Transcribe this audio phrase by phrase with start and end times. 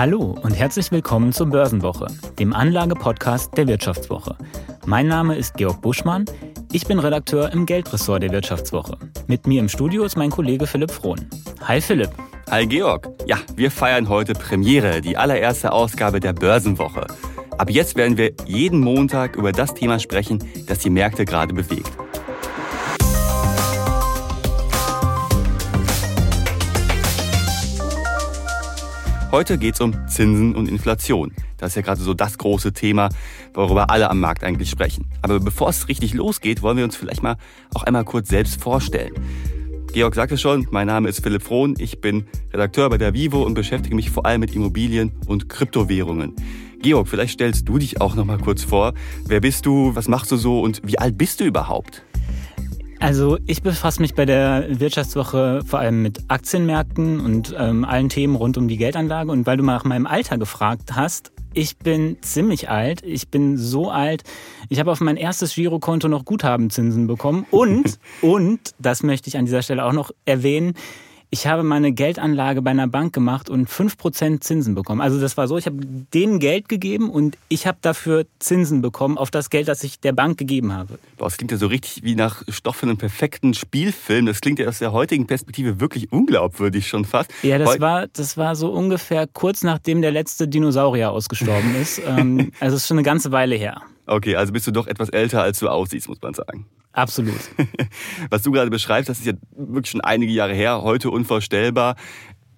[0.00, 2.06] Hallo und herzlich willkommen zur Börsenwoche,
[2.38, 4.34] dem Anlagepodcast der Wirtschaftswoche.
[4.86, 6.24] Mein Name ist Georg Buschmann.
[6.72, 8.96] Ich bin Redakteur im Geldressort der Wirtschaftswoche.
[9.26, 11.28] Mit mir im Studio ist mein Kollege Philipp Frohn.
[11.68, 12.08] Hi Philipp.
[12.50, 13.10] Hi Georg.
[13.26, 17.06] Ja, wir feiern heute Premiere, die allererste Ausgabe der Börsenwoche.
[17.58, 21.92] Ab jetzt werden wir jeden Montag über das Thema sprechen, das die Märkte gerade bewegt.
[29.32, 31.30] Heute geht es um Zinsen und Inflation.
[31.56, 33.10] Das ist ja gerade so das große Thema,
[33.54, 35.06] worüber alle am Markt eigentlich sprechen.
[35.22, 37.36] Aber bevor es richtig losgeht, wollen wir uns vielleicht mal
[37.72, 39.14] auch einmal kurz selbst vorstellen.
[39.92, 43.54] Georg sagte schon, mein Name ist Philipp Frohn, ich bin Redakteur bei der Vivo und
[43.54, 46.34] beschäftige mich vor allem mit Immobilien und Kryptowährungen.
[46.82, 48.94] Georg, vielleicht stellst du dich auch noch mal kurz vor.
[49.26, 52.02] Wer bist du, was machst du so und wie alt bist du überhaupt?
[53.00, 58.36] Also ich befasse mich bei der Wirtschaftswoche vor allem mit Aktienmärkten und ähm, allen Themen
[58.36, 59.32] rund um die Geldanlage.
[59.32, 63.02] Und weil du mal nach meinem Alter gefragt hast, ich bin ziemlich alt.
[63.02, 64.22] Ich bin so alt.
[64.68, 67.46] Ich habe auf mein erstes Girokonto noch Guthabenzinsen bekommen.
[67.50, 70.74] Und, und, das möchte ich an dieser Stelle auch noch erwähnen,
[71.30, 75.00] ich habe meine Geldanlage bei einer Bank gemacht und 5% Zinsen bekommen.
[75.00, 75.78] Also das war so, ich habe
[76.12, 80.12] denen Geld gegeben und ich habe dafür Zinsen bekommen auf das Geld, das ich der
[80.12, 80.98] Bank gegeben habe.
[81.16, 84.26] Boah, das klingt ja so richtig wie nach Stoff für einen perfekten Spielfilm.
[84.26, 87.30] Das klingt ja aus der heutigen Perspektive wirklich unglaubwürdig schon fast.
[87.42, 92.00] Ja, das, war, das war so ungefähr kurz nachdem der letzte Dinosaurier ausgestorben ist.
[92.04, 93.82] Ähm, also es ist schon eine ganze Weile her.
[94.06, 96.66] Okay, also bist du doch etwas älter, als du aussiehst, muss man sagen.
[96.92, 97.40] Absolut.
[98.30, 101.96] Was du gerade beschreibst, das ist ja wirklich schon einige Jahre her, heute unvorstellbar.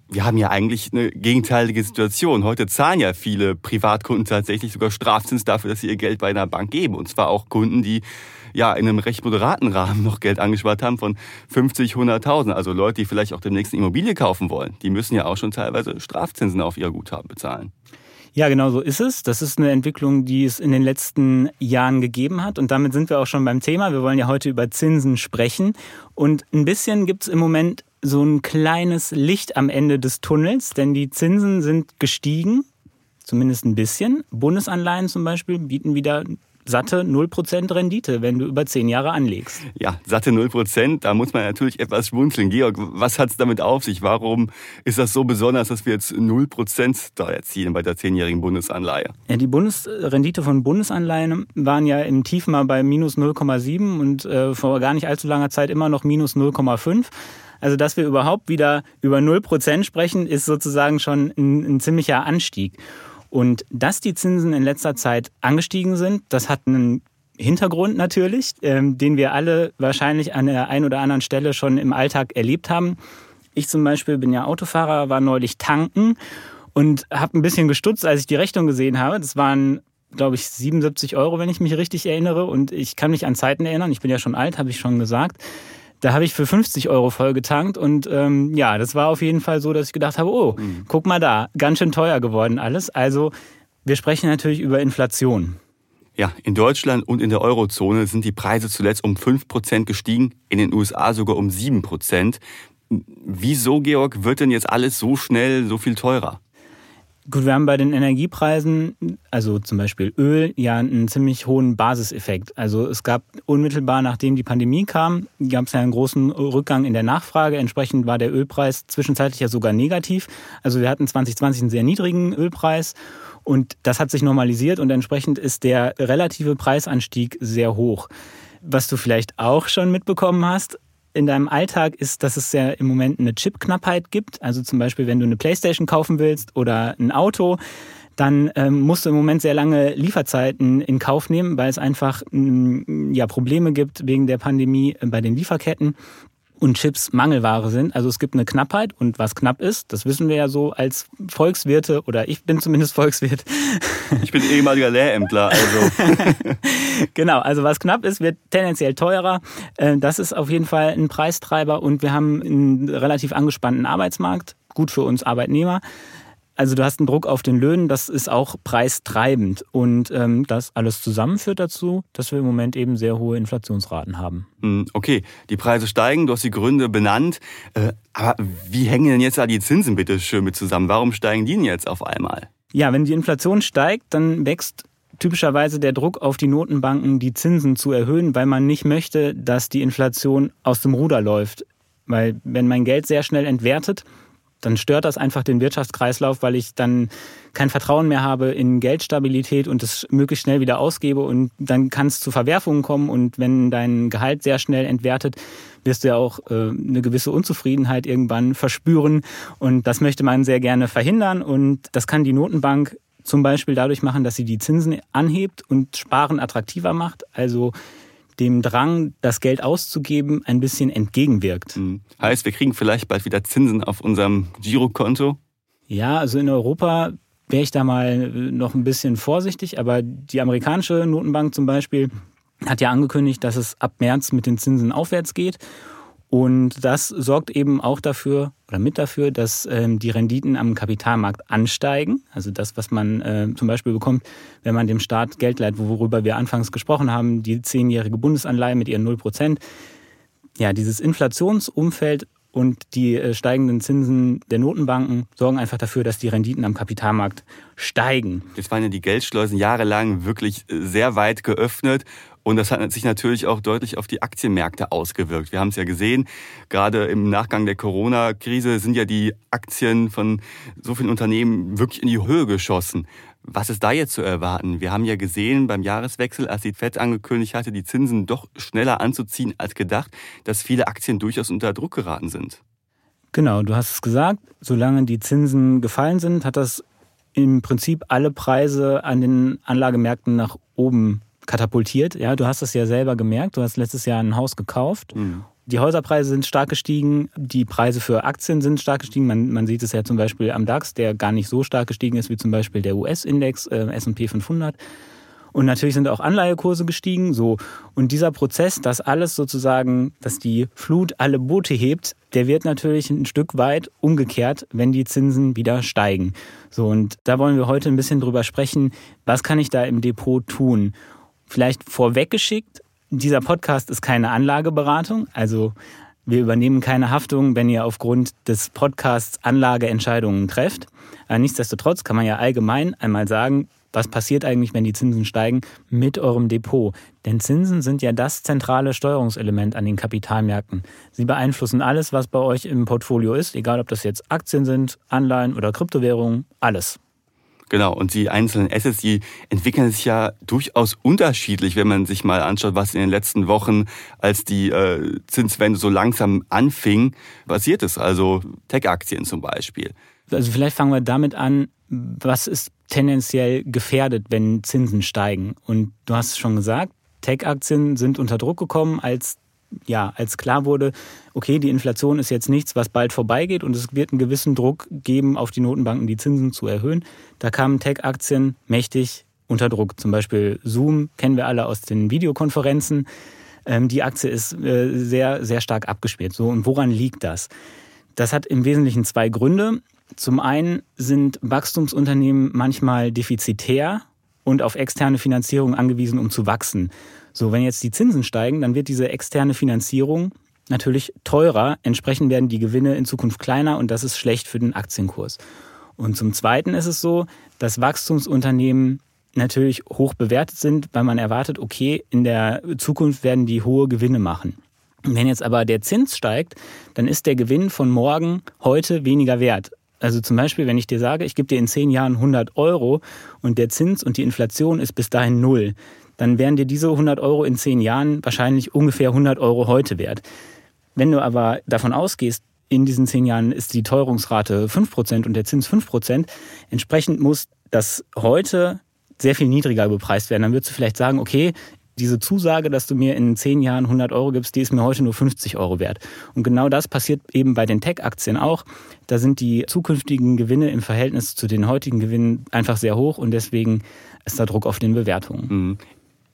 [0.09, 2.43] Wir haben ja eigentlich eine gegenteilige Situation.
[2.43, 6.45] Heute zahlen ja viele Privatkunden tatsächlich sogar Strafzins dafür, dass sie ihr Geld bei einer
[6.45, 6.95] Bank geben.
[6.95, 8.01] Und zwar auch Kunden, die
[8.53, 11.17] ja in einem recht moderaten Rahmen noch Geld angespart haben von
[11.49, 12.51] 50, 100.000.
[12.51, 14.75] Also Leute, die vielleicht auch demnächst eine Immobilie kaufen wollen.
[14.83, 17.71] Die müssen ja auch schon teilweise Strafzinsen auf ihr Guthaben bezahlen.
[18.35, 19.21] Ja, genau so ist es.
[19.21, 22.57] Das ist eine Entwicklung, die es in den letzten Jahren gegeben hat.
[22.57, 23.91] Und damit sind wir auch schon beim Thema.
[23.91, 25.73] Wir wollen ja heute über Zinsen sprechen.
[26.15, 30.71] Und ein bisschen gibt es im Moment so ein kleines Licht am Ende des Tunnels,
[30.71, 32.65] denn die Zinsen sind gestiegen,
[33.23, 34.23] zumindest ein bisschen.
[34.31, 36.23] Bundesanleihen zum Beispiel bieten wieder
[36.65, 39.61] satte 0% Rendite, wenn du über 10 Jahre anlegst.
[39.79, 42.49] Ja, satte 0%, da muss man natürlich etwas schmunzeln.
[42.49, 44.01] Georg, was hat es damit auf sich?
[44.01, 44.49] Warum
[44.85, 49.09] ist das so besonders, dass wir jetzt 0% da erzielen bei der 10-jährigen Bundesanleihe?
[49.27, 54.53] Ja, die Bundesrendite von Bundesanleihen waren ja im Tief mal bei minus 0,7 und äh,
[54.53, 57.05] vor gar nicht allzu langer Zeit immer noch minus 0,5.
[57.63, 62.77] Also, dass wir überhaupt wieder über 0% sprechen, ist sozusagen schon ein, ein ziemlicher Anstieg.
[63.33, 67.01] Und dass die Zinsen in letzter Zeit angestiegen sind, das hat einen
[67.35, 71.93] Hintergrund natürlich, ähm, den wir alle wahrscheinlich an der einen oder anderen Stelle schon im
[71.93, 72.95] Alltag erlebt haben.
[73.55, 76.13] Ich zum Beispiel bin ja Autofahrer, war neulich tanken
[76.73, 79.19] und habe ein bisschen gestutzt, als ich die Rechnung gesehen habe.
[79.19, 79.81] Das waren,
[80.15, 82.45] glaube ich, 77 Euro, wenn ich mich richtig erinnere.
[82.45, 84.99] Und ich kann mich an Zeiten erinnern, ich bin ja schon alt, habe ich schon
[84.99, 85.43] gesagt.
[86.03, 89.39] Da habe ich für 50 Euro voll getankt und ähm, ja, das war auf jeden
[89.39, 90.83] Fall so, dass ich gedacht habe, oh, mhm.
[90.89, 92.89] guck mal da, ganz schön teuer geworden alles.
[92.89, 93.31] Also
[93.85, 95.55] wir sprechen natürlich über Inflation.
[96.17, 100.57] Ja, in Deutschland und in der Eurozone sind die Preise zuletzt um 5% gestiegen, in
[100.57, 102.35] den USA sogar um 7%.
[102.89, 106.41] Wieso, Georg, wird denn jetzt alles so schnell so viel teurer?
[107.31, 108.97] Gut, wir haben bei den Energiepreisen,
[109.31, 112.57] also zum Beispiel Öl, ja einen ziemlich hohen Basiseffekt.
[112.57, 116.91] Also es gab unmittelbar nachdem die Pandemie kam, gab es ja einen großen Rückgang in
[116.91, 117.55] der Nachfrage.
[117.55, 120.27] Entsprechend war der Ölpreis zwischenzeitlich ja sogar negativ.
[120.63, 122.93] Also wir hatten 2020 einen sehr niedrigen Ölpreis
[123.43, 128.09] und das hat sich normalisiert und entsprechend ist der relative Preisanstieg sehr hoch.
[128.61, 130.77] Was du vielleicht auch schon mitbekommen hast,
[131.13, 134.41] in deinem Alltag ist, dass es ja im Moment eine Chipknappheit gibt.
[134.41, 137.57] Also zum Beispiel, wenn du eine Playstation kaufen willst oder ein Auto,
[138.15, 142.21] dann ähm, musst du im Moment sehr lange Lieferzeiten in Kauf nehmen, weil es einfach
[142.31, 145.95] ähm, ja, Probleme gibt wegen der Pandemie bei den Lieferketten
[146.63, 147.93] und Chips Mangelware sind.
[147.93, 151.07] Also es gibt eine Knappheit und was knapp ist, das wissen wir ja so als
[151.29, 153.43] Volkswirte oder ich bin zumindest Volkswirt.
[154.21, 155.91] Ich bin ehemaliger Lehrämtler, also.
[157.13, 159.41] genau, also was knapp ist, wird tendenziell teurer.
[159.77, 164.55] Äh, das ist auf jeden Fall ein Preistreiber und wir haben einen relativ angespannten Arbeitsmarkt,
[164.73, 165.81] gut für uns Arbeitnehmer.
[166.55, 169.63] Also du hast einen Druck auf den Löhnen, das ist auch preistreibend.
[169.71, 174.19] Und ähm, das alles zusammen führt dazu, dass wir im Moment eben sehr hohe Inflationsraten
[174.19, 174.47] haben.
[174.61, 177.39] Hm, okay, die Preise steigen, du hast die Gründe benannt.
[177.73, 178.35] Äh, aber
[178.69, 180.89] wie hängen denn jetzt da die Zinsen bitte schön mit zusammen?
[180.89, 182.49] Warum steigen die denn jetzt auf einmal?
[182.71, 184.83] Ja, wenn die Inflation steigt, dann wächst
[185.19, 189.69] typischerweise der Druck auf die Notenbanken, die Zinsen zu erhöhen, weil man nicht möchte, dass
[189.69, 191.65] die Inflation aus dem Ruder läuft.
[192.05, 194.03] Weil wenn mein Geld sehr schnell entwertet,
[194.65, 197.09] dann stört das einfach den Wirtschaftskreislauf, weil ich dann
[197.53, 202.07] kein Vertrauen mehr habe in Geldstabilität und es möglichst schnell wieder ausgebe und dann kann
[202.07, 205.35] es zu Verwerfungen kommen und wenn dein Gehalt sehr schnell entwertet,
[205.83, 209.21] wirst du ja auch äh, eine gewisse Unzufriedenheit irgendwann verspüren
[209.59, 214.03] und das möchte man sehr gerne verhindern und das kann die Notenbank zum Beispiel dadurch
[214.03, 217.23] machen, dass sie die Zinsen anhebt und Sparen attraktiver macht.
[217.33, 217.71] Also
[218.39, 221.77] dem Drang, das Geld auszugeben, ein bisschen entgegenwirkt.
[221.77, 222.01] Mhm.
[222.21, 225.37] Heißt, wir kriegen vielleicht bald wieder Zinsen auf unserem Girokonto?
[225.87, 227.13] Ja, also in Europa
[227.47, 232.09] wäre ich da mal noch ein bisschen vorsichtig, aber die amerikanische Notenbank zum Beispiel
[232.65, 235.57] hat ja angekündigt, dass es ab März mit den Zinsen aufwärts geht.
[236.33, 241.51] Und das sorgt eben auch dafür oder mit dafür, dass ähm, die Renditen am Kapitalmarkt
[241.51, 242.23] ansteigen.
[242.31, 244.23] Also das, was man äh, zum Beispiel bekommt,
[244.63, 248.89] wenn man dem Staat Geld leiht, worüber wir anfangs gesprochen haben, die zehnjährige Bundesanleihe mit
[248.89, 249.59] ihren 0 Prozent.
[250.57, 256.27] Ja, dieses Inflationsumfeld und die äh, steigenden Zinsen der Notenbanken sorgen einfach dafür, dass die
[256.29, 257.43] Renditen am Kapitalmarkt
[257.75, 258.43] steigen.
[258.55, 262.05] Jetzt waren ja die Geldschleusen jahrelang wirklich äh, sehr weit geöffnet
[262.43, 265.51] und das hat sich natürlich auch deutlich auf die Aktienmärkte ausgewirkt.
[265.51, 266.27] Wir haben es ja gesehen,
[266.69, 270.41] gerade im Nachgang der Corona-Krise sind ja die Aktien von
[270.79, 273.07] so vielen Unternehmen wirklich in die Höhe geschossen.
[273.43, 274.79] Was ist da jetzt zu erwarten?
[274.79, 279.01] Wir haben ja gesehen beim Jahreswechsel, als die FED angekündigt hatte, die Zinsen doch schneller
[279.01, 280.11] anzuziehen als gedacht,
[280.45, 282.61] dass viele Aktien durchaus unter Druck geraten sind.
[283.33, 286.83] Genau, du hast es gesagt, solange die Zinsen gefallen sind, hat das
[287.33, 292.15] im Prinzip alle Preise an den Anlagemärkten nach oben katapultiert.
[292.15, 293.57] Ja, du hast es ja selber gemerkt.
[293.57, 295.15] Du hast letztes Jahr ein Haus gekauft.
[295.15, 295.43] Mhm.
[295.65, 299.27] Die Häuserpreise sind stark gestiegen, die Preise für Aktien sind stark gestiegen.
[299.27, 302.17] Man, man sieht es ja zum Beispiel am DAX, der gar nicht so stark gestiegen
[302.17, 304.75] ist wie zum Beispiel der US-Index, äh, S&P 500.
[305.53, 307.33] Und natürlich sind auch Anleihekurse gestiegen.
[307.33, 307.57] So.
[307.93, 313.09] Und dieser Prozess, dass alles sozusagen, dass die Flut alle Boote hebt, der wird natürlich
[313.09, 316.33] ein Stück weit umgekehrt, wenn die Zinsen wieder steigen.
[316.71, 316.87] So.
[316.87, 318.91] Und da wollen wir heute ein bisschen drüber sprechen.
[319.25, 320.93] Was kann ich da im Depot tun?
[321.45, 322.81] Vielleicht vorweggeschickt,
[323.19, 325.73] dieser Podcast ist keine Anlageberatung, also
[326.25, 330.87] wir übernehmen keine Haftung, wenn ihr aufgrund des Podcasts Anlageentscheidungen trefft.
[331.27, 335.61] Aber nichtsdestotrotz kann man ja allgemein einmal sagen, was passiert eigentlich, wenn die Zinsen steigen
[335.89, 336.95] mit eurem Depot?
[337.25, 340.81] Denn Zinsen sind ja das zentrale Steuerungselement an den Kapitalmärkten.
[341.11, 344.97] Sie beeinflussen alles, was bei euch im Portfolio ist, egal ob das jetzt Aktien sind,
[345.09, 346.99] Anleihen oder Kryptowährungen, alles.
[347.69, 352.41] Genau, und die einzelnen Assets, die entwickeln sich ja durchaus unterschiedlich, wenn man sich mal
[352.41, 353.85] anschaut, was in den letzten Wochen,
[354.19, 357.15] als die äh, Zinswende so langsam anfing,
[357.47, 357.97] passiert ist.
[357.97, 359.91] Also Tech-Aktien zum Beispiel.
[360.31, 365.55] Also vielleicht fangen wir damit an, was ist tendenziell gefährdet, wenn Zinsen steigen?
[365.65, 369.37] Und du hast es schon gesagt, Tech-Aktien sind unter Druck gekommen, als
[369.85, 370.91] ja, als klar wurde,
[371.33, 374.87] okay, die Inflation ist jetzt nichts, was bald vorbeigeht und es wird einen gewissen Druck
[374.91, 377.03] geben, auf die Notenbanken die Zinsen zu erhöhen,
[377.39, 379.99] da kamen Tech-Aktien mächtig unter Druck.
[379.99, 383.07] Zum Beispiel Zoom kennen wir alle aus den Videokonferenzen.
[383.65, 386.33] Ähm, die Aktie ist äh, sehr, sehr stark abgespielt.
[386.33, 387.49] So, und woran liegt das?
[388.15, 389.81] Das hat im Wesentlichen zwei Gründe.
[390.15, 394.01] Zum einen sind Wachstumsunternehmen manchmal defizitär
[394.43, 396.91] und auf externe Finanzierung angewiesen, um zu wachsen.
[397.33, 400.31] So, wenn jetzt die Zinsen steigen, dann wird diese externe Finanzierung
[400.69, 401.77] natürlich teurer.
[401.83, 405.39] Entsprechend werden die Gewinne in Zukunft kleiner und das ist schlecht für den Aktienkurs.
[405.95, 407.25] Und zum Zweiten ist es so,
[407.59, 408.99] dass Wachstumsunternehmen
[409.35, 414.19] natürlich hoch bewertet sind, weil man erwartet, okay, in der Zukunft werden die hohe Gewinne
[414.19, 414.57] machen.
[415.03, 416.55] Wenn jetzt aber der Zins steigt,
[416.93, 419.71] dann ist der Gewinn von morgen heute weniger wert.
[419.99, 423.01] Also zum Beispiel, wenn ich dir sage, ich gebe dir in zehn Jahren 100 Euro
[423.41, 425.75] und der Zins und die Inflation ist bis dahin null,
[426.17, 430.21] dann wären dir diese 100 Euro in zehn Jahren wahrscheinlich ungefähr 100 Euro heute wert.
[430.95, 435.45] Wenn du aber davon ausgehst, in diesen zehn Jahren ist die Teuerungsrate 5% und der
[435.45, 436.25] Zins 5%,
[436.69, 438.79] entsprechend muss das heute
[439.21, 440.43] sehr viel niedriger bepreist werden.
[440.43, 441.53] Dann würdest du vielleicht sagen, okay,
[441.99, 445.03] diese Zusage, dass du mir in zehn Jahren 100 Euro gibst, die ist mir heute
[445.03, 445.99] nur 50 Euro wert.
[446.33, 448.65] Und genau das passiert eben bei den Tech-Aktien auch.
[449.07, 453.31] Da sind die zukünftigen Gewinne im Verhältnis zu den heutigen Gewinnen einfach sehr hoch und
[453.31, 453.83] deswegen
[454.25, 455.77] ist da Druck auf den Bewertungen.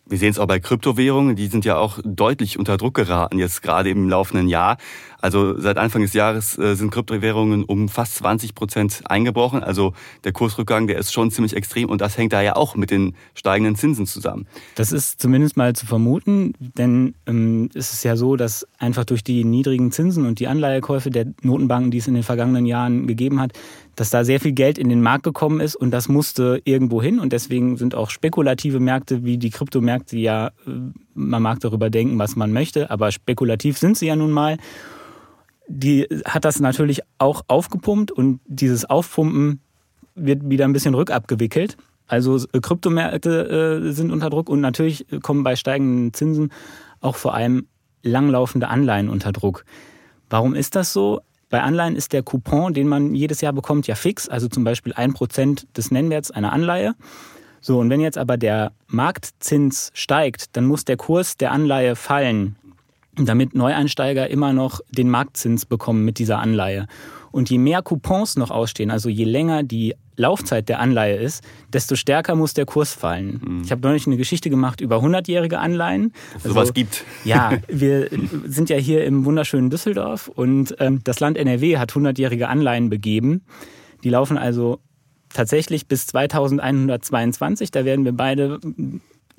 [0.09, 3.61] Wir sehen es auch bei Kryptowährungen, die sind ja auch deutlich unter Druck geraten, jetzt
[3.61, 4.77] gerade im laufenden Jahr.
[5.21, 9.63] Also seit Anfang des Jahres äh, sind Kryptowährungen um fast 20 Prozent eingebrochen.
[9.63, 12.91] Also der Kursrückgang, der ist schon ziemlich extrem und das hängt da ja auch mit
[12.91, 14.47] den steigenden Zinsen zusammen.
[14.75, 19.23] Das ist zumindest mal zu vermuten, denn ähm, es ist ja so, dass einfach durch
[19.23, 23.39] die niedrigen Zinsen und die Anleihekäufe der Notenbanken, die es in den vergangenen Jahren gegeben
[23.39, 23.51] hat,
[23.95, 27.19] dass da sehr viel Geld in den Markt gekommen ist und das musste irgendwo hin
[27.19, 30.71] und deswegen sind auch spekulative Märkte wie die Kryptomärkte ja, äh,
[31.13, 34.57] man mag darüber denken, was man möchte, aber spekulativ sind sie ja nun mal
[35.69, 39.61] die hat das natürlich auch aufgepumpt und dieses Aufpumpen
[40.15, 41.77] wird wieder ein bisschen rückabgewickelt.
[42.07, 46.51] Also äh, Kryptomärkte äh, sind unter Druck und natürlich kommen bei steigenden Zinsen
[46.99, 47.67] auch vor allem
[48.03, 49.63] langlaufende Anleihen unter Druck.
[50.29, 51.21] Warum ist das so?
[51.49, 54.93] Bei Anleihen ist der Coupon, den man jedes Jahr bekommt, ja fix, also zum Beispiel
[54.93, 56.95] ein Prozent des Nennwerts einer Anleihe.
[57.61, 62.55] So, und wenn jetzt aber der Marktzins steigt, dann muss der Kurs der Anleihe fallen,
[63.25, 66.88] damit Neueinsteiger immer noch den Marktzins bekommen mit dieser Anleihe.
[67.31, 71.95] Und je mehr Coupons noch ausstehen, also je länger die Laufzeit der Anleihe ist, desto
[71.95, 73.41] stärker muss der Kurs fallen.
[73.43, 73.61] Mhm.
[73.63, 76.13] Ich habe neulich eine Geschichte gemacht über 100-jährige Anleihen.
[76.35, 77.05] Also, sowas gibt.
[77.23, 78.09] Ja, wir
[78.45, 83.43] sind ja hier im wunderschönen Düsseldorf und ähm, das Land NRW hat 100-jährige Anleihen begeben.
[84.03, 84.79] Die laufen also
[85.29, 87.71] tatsächlich bis 2122.
[87.71, 88.59] Da werden wir beide,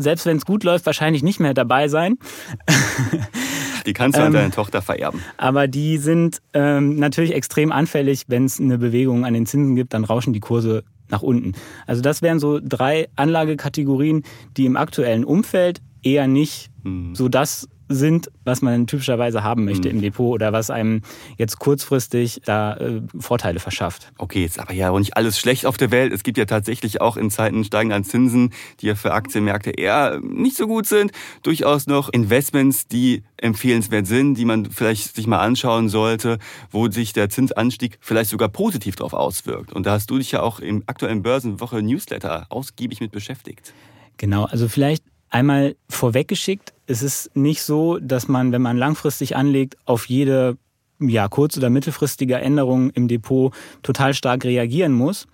[0.03, 2.19] selbst wenn es gut läuft, wahrscheinlich nicht mehr dabei sein.
[3.87, 5.23] Die kannst du an ähm, deine Tochter vererben.
[5.39, 9.95] Aber die sind ähm, natürlich extrem anfällig, wenn es eine Bewegung an den Zinsen gibt,
[9.95, 11.55] dann rauschen die Kurse nach unten.
[11.87, 14.23] Also das wären so drei Anlagekategorien,
[14.57, 17.15] die im aktuellen Umfeld eher nicht hm.
[17.15, 19.97] so das sind, was man typischerweise haben möchte mhm.
[19.97, 21.03] im Depot oder was einem
[21.37, 24.13] jetzt kurzfristig da äh, Vorteile verschafft.
[24.17, 26.13] Okay, jetzt aber ja auch nicht alles schlecht auf der Welt.
[26.13, 30.57] Es gibt ja tatsächlich auch in Zeiten steigender Zinsen, die ja für Aktienmärkte eher nicht
[30.57, 31.11] so gut sind,
[31.43, 36.39] durchaus noch Investments, die empfehlenswert sind, die man vielleicht sich mal anschauen sollte,
[36.71, 39.73] wo sich der Zinsanstieg vielleicht sogar positiv darauf auswirkt.
[39.73, 43.75] Und da hast du dich ja auch im aktuellen Börsenwoche Newsletter ausgiebig mit beschäftigt.
[44.17, 49.77] Genau, also vielleicht Einmal vorweggeschickt, es ist nicht so, dass man, wenn man langfristig anlegt,
[49.85, 50.59] auf jede
[50.99, 55.27] ja, kurz- oder mittelfristige Änderung im Depot total stark reagieren muss.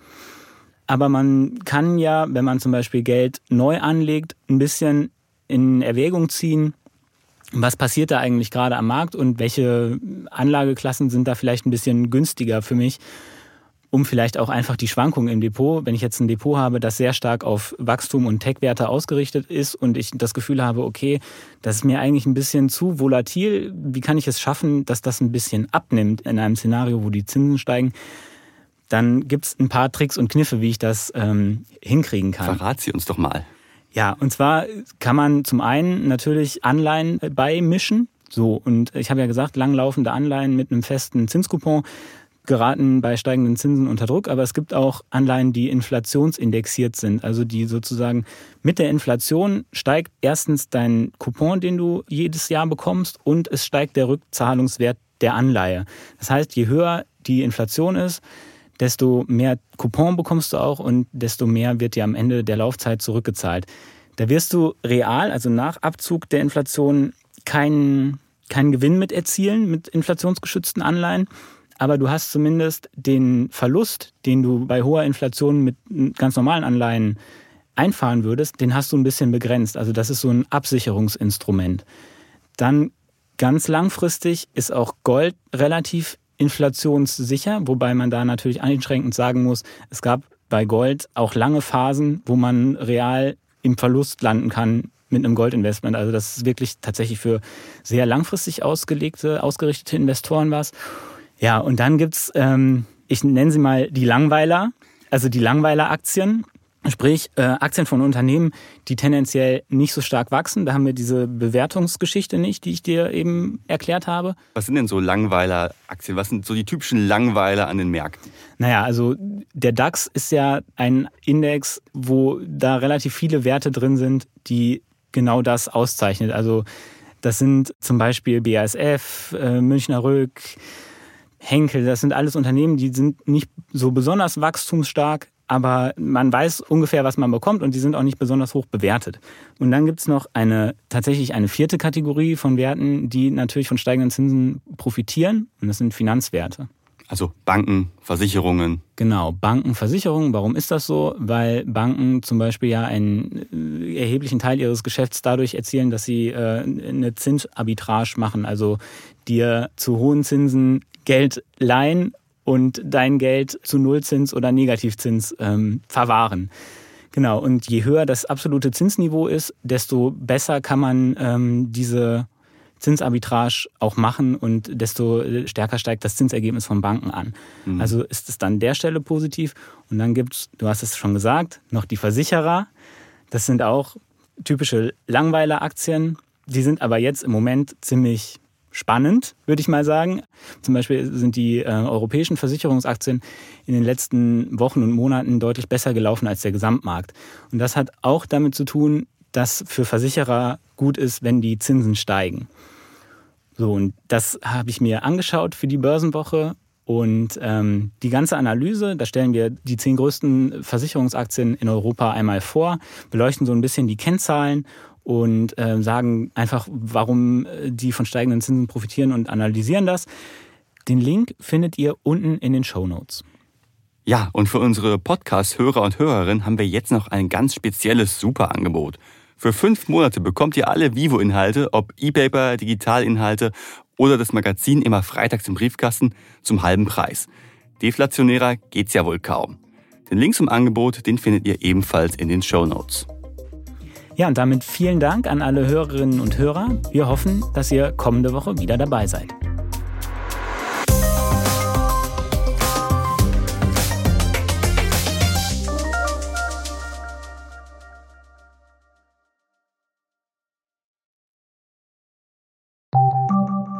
[0.86, 5.10] Aber man kann ja, wenn man zum Beispiel Geld neu anlegt, ein bisschen
[5.48, 6.74] in Erwägung ziehen,
[7.52, 9.98] was passiert da eigentlich gerade am Markt und welche
[10.30, 12.98] Anlageklassen sind da vielleicht ein bisschen günstiger für mich
[13.90, 16.96] um vielleicht auch einfach die Schwankungen im Depot, wenn ich jetzt ein Depot habe, das
[16.96, 21.20] sehr stark auf Wachstum und Tech-Werte ausgerichtet ist und ich das Gefühl habe, okay,
[21.62, 25.20] das ist mir eigentlich ein bisschen zu volatil, wie kann ich es schaffen, dass das
[25.20, 27.92] ein bisschen abnimmt in einem Szenario, wo die Zinsen steigen?
[28.88, 32.56] Dann gibt es ein paar Tricks und Kniffe, wie ich das ähm, hinkriegen kann.
[32.56, 33.44] Verrat sie uns doch mal.
[33.92, 34.66] Ja, und zwar
[35.00, 38.08] kann man zum einen natürlich Anleihen beimischen.
[38.28, 41.82] So, und ich habe ja gesagt, langlaufende Anleihen mit einem festen Zinscoupon
[42.46, 47.44] geraten bei steigenden Zinsen unter Druck, aber es gibt auch Anleihen, die inflationsindexiert sind, also
[47.44, 48.24] die sozusagen
[48.62, 53.96] mit der Inflation steigt erstens dein Coupon, den du jedes Jahr bekommst und es steigt
[53.96, 55.84] der Rückzahlungswert der Anleihe.
[56.18, 58.22] Das heißt, je höher die Inflation ist,
[58.80, 63.02] desto mehr Coupon bekommst du auch und desto mehr wird dir am Ende der Laufzeit
[63.02, 63.66] zurückgezahlt.
[64.16, 67.12] Da wirst du real, also nach Abzug der Inflation,
[67.44, 71.28] keinen keinen Gewinn mit erzielen mit inflationsgeschützten Anleihen
[71.78, 75.76] aber du hast zumindest den Verlust, den du bei hoher Inflation mit
[76.16, 77.18] ganz normalen Anleihen
[77.74, 79.76] einfahren würdest, den hast du ein bisschen begrenzt.
[79.76, 81.84] Also das ist so ein Absicherungsinstrument.
[82.56, 82.90] Dann
[83.36, 90.02] ganz langfristig ist auch Gold relativ inflationssicher, wobei man da natürlich einschränkend sagen muss, es
[90.02, 95.34] gab bei Gold auch lange Phasen, wo man real im Verlust landen kann mit einem
[95.34, 95.96] Goldinvestment.
[95.96, 97.40] Also das ist wirklich tatsächlich für
[97.82, 100.72] sehr langfristig ausgelegte, ausgerichtete Investoren was.
[101.38, 104.70] Ja, und dann gibt's, ähm, ich nenne sie mal die Langweiler,
[105.10, 106.44] also die Langweiler-Aktien.
[106.88, 108.52] Sprich, äh, Aktien von Unternehmen,
[108.86, 110.66] die tendenziell nicht so stark wachsen.
[110.66, 114.36] Da haben wir diese Bewertungsgeschichte nicht, die ich dir eben erklärt habe.
[114.54, 116.16] Was sind denn so Langweiler-Aktien?
[116.16, 118.30] Was sind so die typischen Langweiler an den Märkten?
[118.58, 119.16] Naja, also
[119.52, 125.42] der DAX ist ja ein Index, wo da relativ viele Werte drin sind, die genau
[125.42, 126.30] das auszeichnet.
[126.30, 126.64] Also
[127.20, 130.40] das sind zum Beispiel BASF, äh, Münchner Rück,
[131.48, 137.04] Henkel, das sind alles Unternehmen, die sind nicht so besonders wachstumsstark, aber man weiß ungefähr,
[137.04, 139.20] was man bekommt und die sind auch nicht besonders hoch bewertet.
[139.60, 143.78] Und dann gibt es noch eine tatsächlich eine vierte Kategorie von Werten, die natürlich von
[143.78, 146.68] steigenden Zinsen profitieren und das sind Finanzwerte.
[147.08, 148.80] Also Banken, Versicherungen.
[148.96, 150.32] Genau, Banken, Versicherungen.
[150.32, 151.14] Warum ist das so?
[151.18, 156.28] Weil Banken zum Beispiel ja einen äh, erheblichen Teil ihres Geschäfts dadurch erzielen, dass sie
[156.28, 158.78] äh, eine Zinsarbitrage machen, also
[159.28, 162.12] dir zu hohen Zinsen Geld leihen
[162.44, 166.50] und dein Geld zu Nullzins oder Negativzins ähm, verwahren.
[167.12, 172.28] Genau, und je höher das absolute Zinsniveau ist, desto besser kann man ähm, diese
[172.86, 177.34] Zinsarbitrage auch machen und desto stärker steigt das Zinsergebnis von Banken an.
[177.64, 177.80] Mhm.
[177.80, 179.54] Also ist es dann der Stelle positiv.
[179.90, 182.68] Und dann gibt es, du hast es schon gesagt, noch die Versicherer.
[183.30, 183.96] Das sind auch
[184.44, 186.16] typische Langweiler-Aktien.
[186.46, 188.38] Die sind aber jetzt im Moment ziemlich
[188.70, 190.22] spannend, würde ich mal sagen.
[190.62, 193.20] Zum Beispiel sind die äh, europäischen Versicherungsaktien
[193.64, 197.14] in den letzten Wochen und Monaten deutlich besser gelaufen als der Gesamtmarkt.
[197.50, 201.96] Und das hat auch damit zu tun, dass für Versicherer gut ist, wenn die Zinsen
[201.96, 202.46] steigen.
[203.56, 206.56] So, und das habe ich mir angeschaut für die Börsenwoche.
[206.84, 212.40] Und ähm, die ganze Analyse, da stellen wir die zehn größten Versicherungsaktien in Europa einmal
[212.40, 212.78] vor,
[213.10, 214.66] beleuchten so ein bisschen die Kennzahlen
[215.02, 220.06] und äh, sagen einfach, warum äh, die von steigenden Zinsen profitieren und analysieren das.
[220.86, 223.24] Den Link findet ihr unten in den Show Notes.
[224.04, 228.98] Ja, und für unsere Podcast-Hörer und Hörerinnen haben wir jetzt noch ein ganz spezielles Superangebot.
[229.36, 233.52] Für fünf Monate bekommt ihr alle Vivo-Inhalte, ob E-Paper, Digitalinhalte
[233.98, 237.26] oder das Magazin immer freitags im Briefkasten zum halben Preis.
[237.82, 239.58] Deflationärer geht's ja wohl kaum.
[240.10, 243.06] Den Link zum Angebot, den findet ihr ebenfalls in den Show Notes.
[244.14, 246.80] Ja, und damit vielen Dank an alle Hörerinnen und Hörer.
[246.90, 249.28] Wir hoffen, dass ihr kommende Woche wieder dabei seid.